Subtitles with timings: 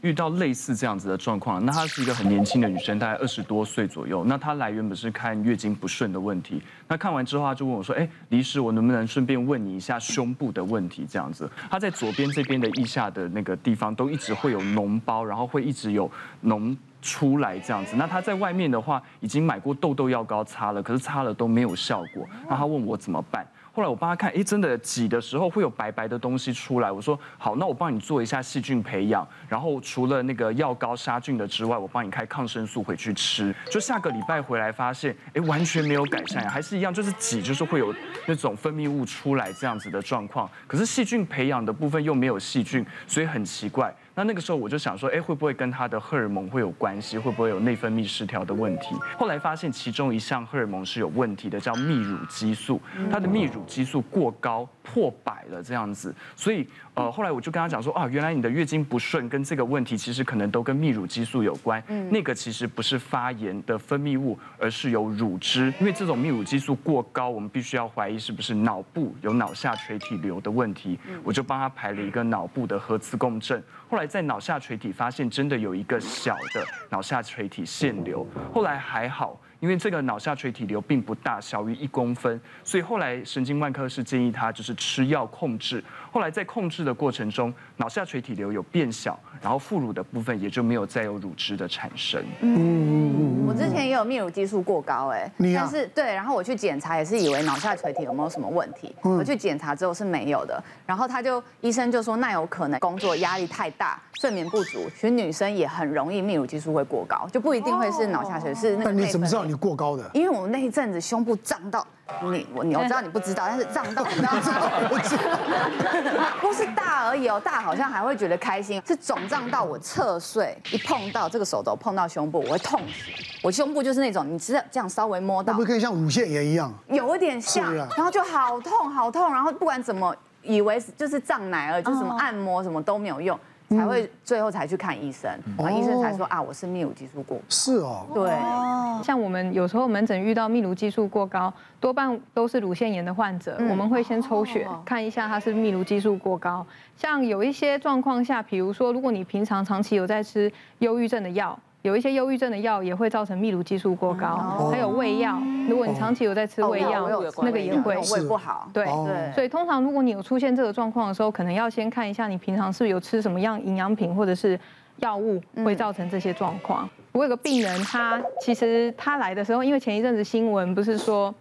[0.00, 4.24] 遇到类似这样子的状况，那她是一个很年轻的女生，大概二十多岁左右。
[4.24, 16.10] 那她来原本是看月经不顺的问题，那看完之后，她就问我说：“哎，李师，我能不能顺便问你一下胸部的问题？”这样子，她在左边这边的腋下的那个地方都一直会有脓包，然后会一直有
[16.42, 17.94] 脓出来这样子。
[17.96, 22.26] 那她在外面的话，已经买过痘痘药膏擦了，可是擦了都没有效果。
[22.48, 23.46] 那她问我怎么办？
[23.74, 26.92] 后来我帮他看，哎，真的挤的时候会有白白的东西出来。
[26.92, 33.52] 我说好，那我帮你做一下细菌培养，然后除了那个药膏杀菌的之外，我帮你开抗生素回去吃。
[33.68, 37.92] 就下个礼拜回来发现，哎，完全没有改善，还是一样，就是挤，就是会有
[38.26, 40.48] 那种分泌物出来这样子的状况。
[40.68, 43.92] 可是细菌培养的部分又没有细菌，所以很奇怪。
[44.16, 47.18] 那那个时候我就想说，哎，会不会跟他的荷尔蒙会有关系？
[47.18, 48.94] 会不会有内分泌失调的问题？
[49.18, 54.68] 后来发现其中一项荷尔蒙是有问题的，叫泌乳激素，他的泌乳激素过高。
[54.84, 61.82] 破百了这样子，所以呃后来我就跟他讲说啊，原来你的月经不顺跟这个问题其实可能都跟泌乳激素有关。
[61.88, 65.72] 嗯，那个其实不是发炎的分泌物，而是有乳汁。
[65.80, 70.98] 因为这种泌乳激素过高，我们必须要怀疑是不是脑部有脑下垂体瘤的问题。
[71.24, 79.40] 我就帮他排了一个脑部的核磁共振，后来在脑下垂体发现真的有一个小的脑下垂体腺瘤，后来还好。
[79.64, 85.82] 因为这个脑下垂体瘤并不大，小于一公分，所以后来神经外科是建议他就是吃药控制。
[86.12, 92.22] 后来在控制的过程中，脑下垂体瘤有变小，然后副乳的部分也就没有再有乳汁的产生。
[92.42, 100.62] 嗯，我之前也有泌乳激素过高，哎，但是对，然后我去检查也是以为脑下垂体有没有什么问题，我去检查之后是没有的。
[100.84, 108.92] 然后他就医生就说那有可能工作压力太大，睡眠不足，其实女生也很容易泌乳激素会过高，就不一定会是脑下垂，是那个。
[108.92, 109.18] 那你怎
[109.56, 111.86] 过高的，因为我们那一阵子胸部胀到
[112.22, 114.30] 你我你我知道你不知道，但是胀到你知道
[116.40, 123.10] 不是大而已哦，大好像还会觉得开心，是肿胀到我侧睡一碰到这个手肘碰到胸部我会痛死，
[123.42, 126.72] 我胸部就是那种你知道这样稍微摸到，会不会可以像乳腺炎一样？
[126.88, 133.38] 有一点像，然后就好痛好痛，然后不管怎么以为就是胀奶儿，就什么按摩什么都没有用。
[133.76, 137.42] 才会最后才去看医生，然后医生才说啊，我是泌乳激素过高。
[137.48, 138.30] 是哦，对。
[139.02, 146.66] 像我们有时候门诊遇到泌乳激素过高，多半都是乳腺炎的患者，我们会先抽血看一下他是泌乳激素过高。
[146.96, 151.58] 像有一些状况下，比如说如果你平常长期有在吃忧郁症的药。
[151.84, 155.38] 有一些忧郁症的药也会造成泌乳激素过高，还有胃药。
[155.68, 157.06] 如果你长期有在吃胃药，
[157.42, 158.70] 那个也会胃不好。
[158.72, 164.58] 对对，所以通常如果你有出现这个状况的时候，可能要先看一下你平常是不是有吃什么样营养品或者是
[165.00, 166.88] 药物会造成这些状况。
[167.12, 171.34] 我有个病人，他其实他来的时候，因为前一阵子新闻不是说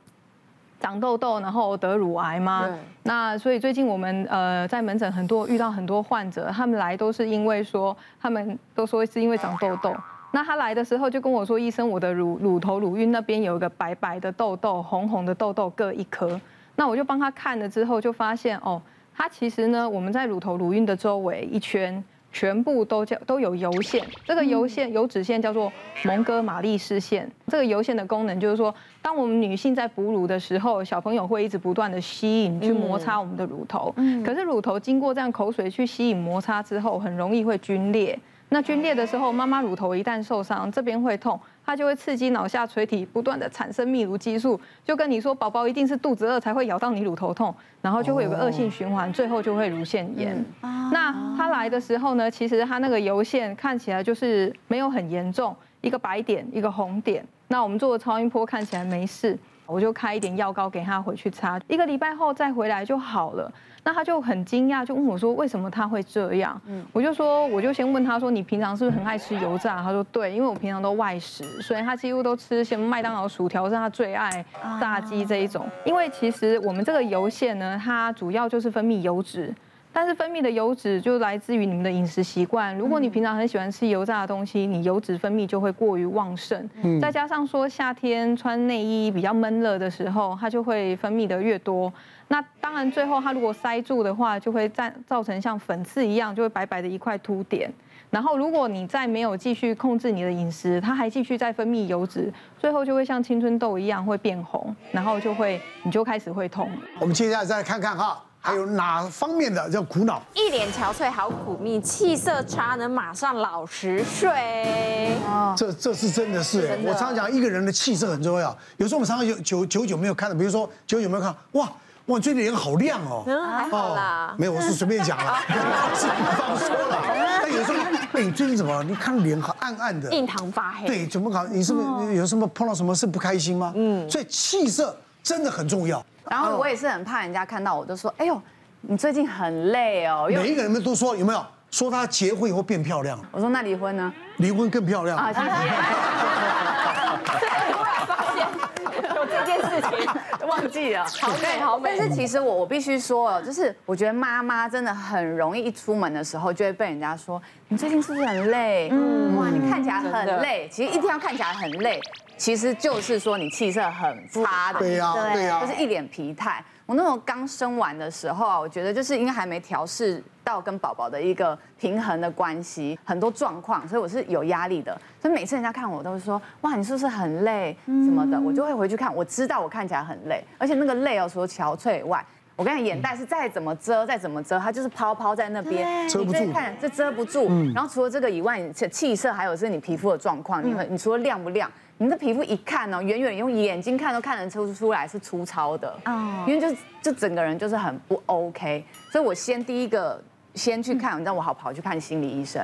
[0.82, 2.70] 长痘痘然后得乳癌吗？
[3.04, 9.96] 那所以最近我们呃在门诊很多遇到很多患者，他们来都是因为说他们都说是因为长痘痘。
[10.36, 16.42] 那他来的时候就跟我说：“医生，我的乳乳头乳晕那边有一个白白的痘痘，红红的痘痘各一颗。”
[16.76, 18.82] 那我就帮他看了之后，就发现哦，
[19.16, 24.04] 他其实呢，我们在乳头乳晕的周围一圈全部都叫都有油线。
[24.26, 25.72] 这个油线油脂线叫做
[26.04, 27.32] 蒙哥马利氏线。
[27.46, 28.74] 这个油线的功能就是说，
[29.04, 33.94] 当我们女性在哺乳的时候，小朋友会一直不断的吸引去摩擦我们的乳头。
[34.26, 38.18] 可是乳头经过这样口水去吸引摩擦之后，很容易会皲裂。
[38.54, 50.46] 那皲裂的时候，妈妈乳头一旦受伤，这边会痛，它就会刺激脑下垂体不断的产生泌乳激素，就跟你说宝宝一定是肚子饿才会咬到你乳头痛，然后就会有个恶性循环，最后就会乳腺炎。
[50.62, 57.26] 那它来的时候呢，其实它那个油腺看起来就是没有很严重，一个白点，一个红点。
[57.48, 63.52] 那我们做的超音波看起来没事，我就开一点药膏给他回去擦，一个礼拜后再回来就好了。
[63.86, 74.46] 那他就很惊讶，就问我说：“为什么他会这样？”嗯我就说，我就先问他说：“你平常是不是很爱吃油炸？”他说：“对，因为我平常都外食，所以他几乎都吃些麦当劳薯条是他最爱，
[74.80, 75.68] 炸鸡这一种。
[75.86, 79.54] 因为其实我们这个油腺呢，它主要就是分泌油脂，
[79.94, 82.76] 但是分泌的油脂就来自于你们的饮食习惯。
[82.78, 86.68] 如果你平常很喜欢吃油炸的东西，你油脂分泌就会过于旺盛。
[86.82, 91.94] 嗯再加上说夏天穿内衣比较闷热的时候，它就会分泌的越多。
[92.30, 97.72] 那当然，最后它如果塞住的话，就会造造成像粉刺一样，就会白白的一块凸点。
[98.10, 106.70] 然后，如果你再没有继续控制你的饮食，它还继续在分泌油脂，最后就会像青春痘一样会变红，然后就会你就开始会痛。
[107.00, 110.22] 我们接下来再来看看哈，还有哪方面的叫苦恼？
[110.34, 115.16] 一脸憔悴，好苦命，气色差，能马上老十岁。
[115.26, 118.56] 哦，这这是真的是，我常常讲一个人的气色很重要。
[118.76, 121.72] 有时候我们常常有久久久没有看到，比如说久久没有看，哇。
[122.08, 123.24] 哇，最近脸好亮哦！
[123.26, 124.36] 嗯，还好啦。
[124.38, 125.40] 没有，我是随便讲啦，
[125.96, 127.02] 是比方说啦。
[127.42, 127.76] 但有时候
[128.12, 128.84] 哎，你最近怎么了？
[128.84, 130.86] 你看脸好暗暗的，印堂发黑。
[130.86, 131.46] 对，怎么搞？
[131.46, 133.72] 你是不是有什么碰到什么事不开心吗？
[133.74, 134.94] 嗯，所以气色
[135.24, 136.06] 真的很重要。
[136.30, 138.40] 然后我也是很怕人家看到我就说，哎呦，
[138.82, 140.28] 你最近很累哦。
[140.30, 143.18] 每一个人都说有没有说她结婚以后变漂亮？
[143.32, 144.14] 我说那离婚呢？
[144.38, 145.32] 离婚更漂亮啊！
[145.32, 145.48] 谢谢。
[149.26, 151.96] 这件事情忘记了，好美好美。
[151.98, 158.90] 但是其实我我必须说哦，就是我觉得妈妈真的很容易一出门的时候就会被人家说，你最近是不是很累？
[158.92, 160.70] 嗯，哇，你看起来很累。
[160.72, 162.00] 其实一天要看起来很累，
[162.44, 164.80] 其实就是说你气色很差的。
[164.80, 166.62] 对呀，对呀，就是一脸疲态。
[166.86, 175.00] 我那时候刚生完的时候啊，我觉得就是应该还没调试到跟宝宝的一个平衡的关系，很多状况，所以我是有压力的。
[175.22, 178.38] 所以每次人家看我都是说，哇，你是不是很累什么的？
[178.38, 182.22] 我就会回去看，我知道我看起来很累，而且那个累哦，除了憔悴以外，
[182.58, 186.52] 我跟你讲，眼袋是再怎么遮再怎么遮，它就是泡泡在那边，遮不住。
[186.52, 187.48] 看这遮不住。
[187.74, 191.72] 然后除了这个以外，你气色还有是你皮肤的状况，你你除了亮不亮？
[192.04, 200.22] 你的皮肤一看哦，远远用眼睛看都看得出出来是粗糙的哦，因为就就整个人就是很不 OK，所以我先第一个
[200.54, 202.62] 先去看，你知道我好跑去看心理医生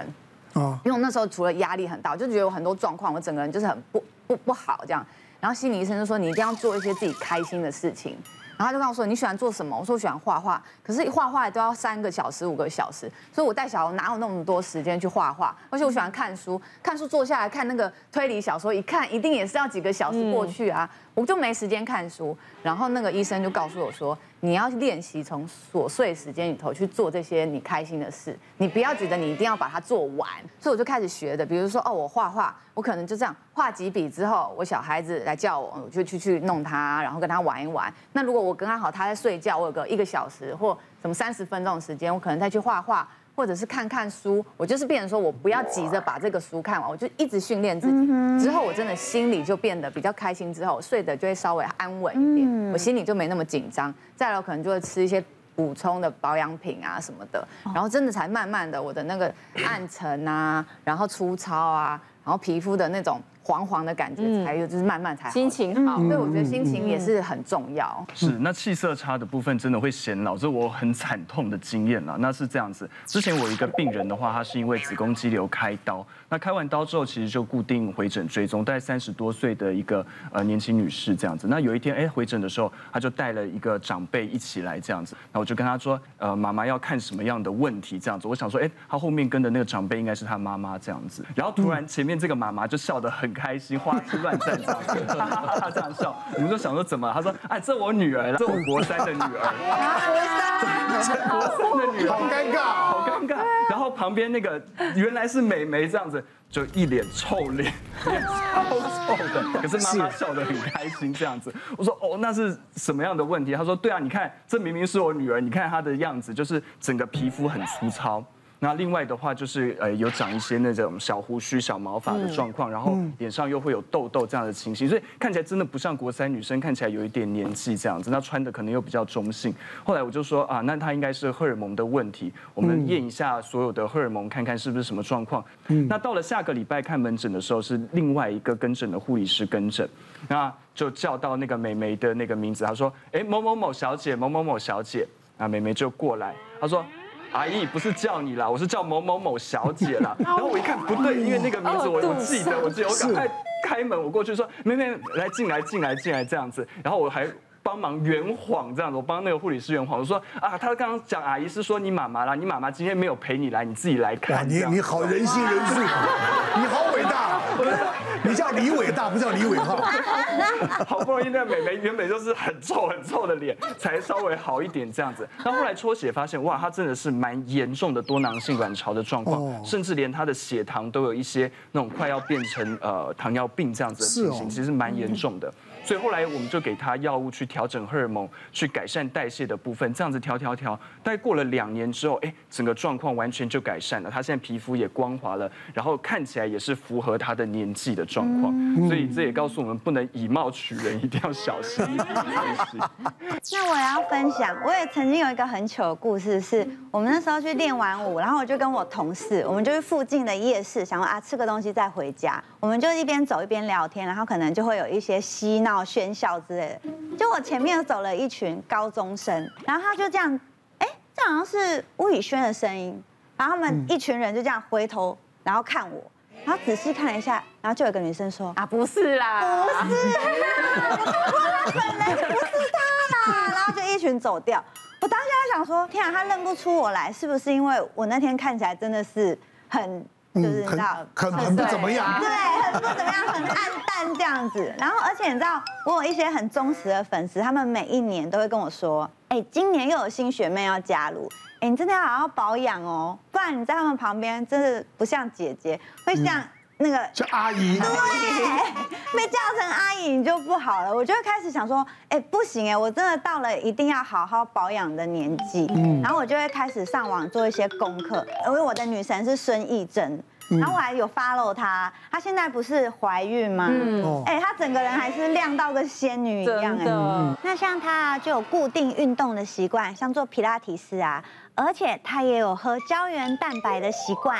[0.56, 5.06] 哦，因为我那时候除了压力很大，我就觉得有很多状况，我整个人就是很不不不好这样，
[5.40, 8.18] 然后心理医生就说你一定要做一些自己开心的事情。
[8.60, 9.80] 然后他就告诉我，你喜欢做什么？
[9.80, 15.56] 我说我喜欢画画，可是画画都要三个小时、五个小时，所以我带小孩哪有那么多时间去画画？
[15.70, 22.38] 而且我喜欢看书，看书坐下来看那个推理小说，一看一定也是要几个小时过去啊，我就没时间看书。
[22.62, 30.30] 然后那个医生就告诉我说，你要练习从琐碎时间里头去做这些你开心的事，你不要觉得你一定要把它做完。
[30.60, 37.94] 所以我就开始学的，比如说哦，我画画，我可能就这样画几笔之后，我小孩子来叫我，我就去去弄他，然后跟他玩一玩。
[38.14, 43.08] 那如果我跟他好，他在睡觉，我有个一个小时或什么三十分钟的时间，我可能再去画画，
[43.40, 44.46] 或者是看看书。
[44.58, 48.08] 我就是变成说我不要急着把这个书看完，我就一直训练自己。
[48.38, 53.94] 之后我真的心里就变得比较开心，之后我睡得就会稍微安稳一点，我心里就没那么紧张。
[54.14, 55.24] 再来我可能就会吃一些
[55.56, 59.34] 补充的保养品啊什么的，然后真的才慢慢的我的那个
[59.66, 63.22] 暗沉啊，然后粗糙啊，然后皮肤的那种。
[63.50, 65.31] 黄黄的感觉才有，就是慢慢才好。
[65.31, 68.06] 心情好，所以我觉得心情也是很重要。
[68.13, 72.16] 是，那气色差的部分真的会显老，这我很惨痛的经验了。
[72.19, 81.48] 那是这样子，之前我一个病人的话，他是因为子宫肌瘤开刀，那开完刀之后其实就固定回诊追踪，大概三十多岁的一个呃年轻女士这样子。
[81.48, 88.28] 那有一天哎回诊的时候，她就带了一个长辈一起来这样子，那我就跟她说，呃妈妈要看什么样的问题这样子。
[88.28, 97.10] 我想说，哎她后面跟的那个长辈应该是她妈妈这样子，然后突然前面这个妈妈就笑得很开心，花枝乱颤，这样，哈哈哈，这样笑，我们就想说怎么？
[97.14, 99.54] 他说，哎，这我女儿了，这我国三的女儿，
[100.90, 103.38] 国三，国三的女儿，好尴尬，好尴尬。
[103.70, 104.62] 然后旁边那个
[104.96, 107.72] 原来是美眉，这样子就一脸臭脸，
[108.06, 108.64] 脸 超
[109.08, 111.54] 臭的，可是妈妈笑得很开心，这样子。
[111.78, 113.54] 我说，哦，那是什么样的问题？
[113.56, 118.24] 他说，对啊，你看，这明明是我女儿，你看她的样子，就是整个皮肤很粗糙。
[118.62, 128.12] 那另外的话就是呃有长一些那种小胡须、小毛发的状况，然后脸上又会有痘痘这样的情形，所以看起来真的不像国三女生，看起来有一点年纪这样子。
[128.12, 129.56] 那穿的可能又比较中性。
[129.84, 135.42] 后来我就说啊，那她应该是荷尔蒙的问题，我们验一下所有的荷尔蒙，看看是不是什么状况。
[135.88, 139.88] 那到了下个礼拜看门诊的时候，是另外一个跟诊的护理师跟诊，
[140.28, 145.07] 那就叫到那个美眉的那个名字，她说，哎某某某小姐，某某某小姐，
[145.38, 146.83] 那美眉就过来，她说。
[147.31, 150.16] 阿姨不是叫你啦，我是叫某某某小姐啦。
[150.19, 153.28] 然后我一看不对，因为那个名字我我记得，我记得，我赶快
[153.64, 157.28] 开门，我过去说妹妹来进来进来进来这样子，然后我还。
[157.62, 164.48] 帮忙圆谎这样子，我帮那个护理师圆谎，我说啊，他刚刚讲阿姨是说你妈妈啦，你妈妈今天没有陪你来，你自己来看。
[164.48, 165.76] 你你好人心仁术，
[166.56, 167.42] 你好伟大，
[168.23, 169.78] 你叫李伟大，不叫李伟浩。
[170.85, 175.28] 好不容易那个美眉原本就是很臭很臭的脸，才稍微好一点这样子。
[175.44, 185.52] 那后来抽血发现，哇，她真的是蛮严重的多囊性卵巢的状况，甚至连她的血糖都有一些那种快要变成呃糖尿病这样子的情形，其实蛮严重的。
[185.90, 194.12] 所以后来我们就给他药物去调整荷尔蒙，去改善代谢的部分，这样子调调调，大概过了两年之后，哎，整个状况完全就改善了。
[194.12, 198.54] 他现在皮肤也光滑了，然后看起来也是符合他的年纪的状况。
[198.88, 202.08] 所以这也告诉我们，不能以貌取人，一定要小心一点。
[203.52, 212.40] 那我也要分享，我也曾经有一个很糗的故事，是我们那时候去练完舞，然后我就跟我同事，我们就去附近的夜市，想说啊吃个东西再回家。
[212.60, 215.79] 我们就一边走一边聊天，然后可能就会有一些嬉闹。
[215.83, 220.40] 喧嚣之类的，就我前面走了一群高中生，然后他就这样，
[220.78, 223.04] 哎，这好像是吴宇轩的声音，
[223.38, 226.04] 然后他们一群人就这样回头然后看我，
[226.45, 230.19] 然后仔细看了一下，然后就有个女生说啊，不是啦，不是啦，
[231.66, 234.64] 我本来不是他啦，然后就一群走掉。
[235.02, 239.38] 我当下想说，天啊，他认不出我来，是不是因为我那天看起来真的是
[239.69, 240.06] 很，
[240.36, 242.30] 就是你知道，很很不怎么样， 对，
[242.71, 243.56] 很不怎么样，很暗
[243.88, 244.74] 淡这样子。
[244.78, 251.30] 然后，而且你知道，我有一些很忠实的粉丝，他们每一年都会跟我说，哎，今年又有新学妹要加入，
[251.62, 256.42] 哎，你真的要好好保养哦，不然你在他们旁边真的不像姐姐，会像。
[256.81, 257.88] 那个像阿姨，对，
[259.18, 260.94] 被叫成阿姨你就不好了。
[260.94, 265.68] 我就开始想说，哎，不行哎，我真的到了一定要好好保养的年纪。
[265.75, 273.68] 嗯，然后我就会开始上网做一些功课，因为我的女神是孙艺珍，然后我还有 follow 她，她现在不是怀孕吗？
[273.71, 276.85] 嗯，哎，她整个人还是亮到跟仙女一样哎。
[277.42, 281.23] 那像她就有固定运动的习惯，像做皮拉提斯啊，
[281.56, 284.39] 而且她也有喝胶原蛋白的习惯。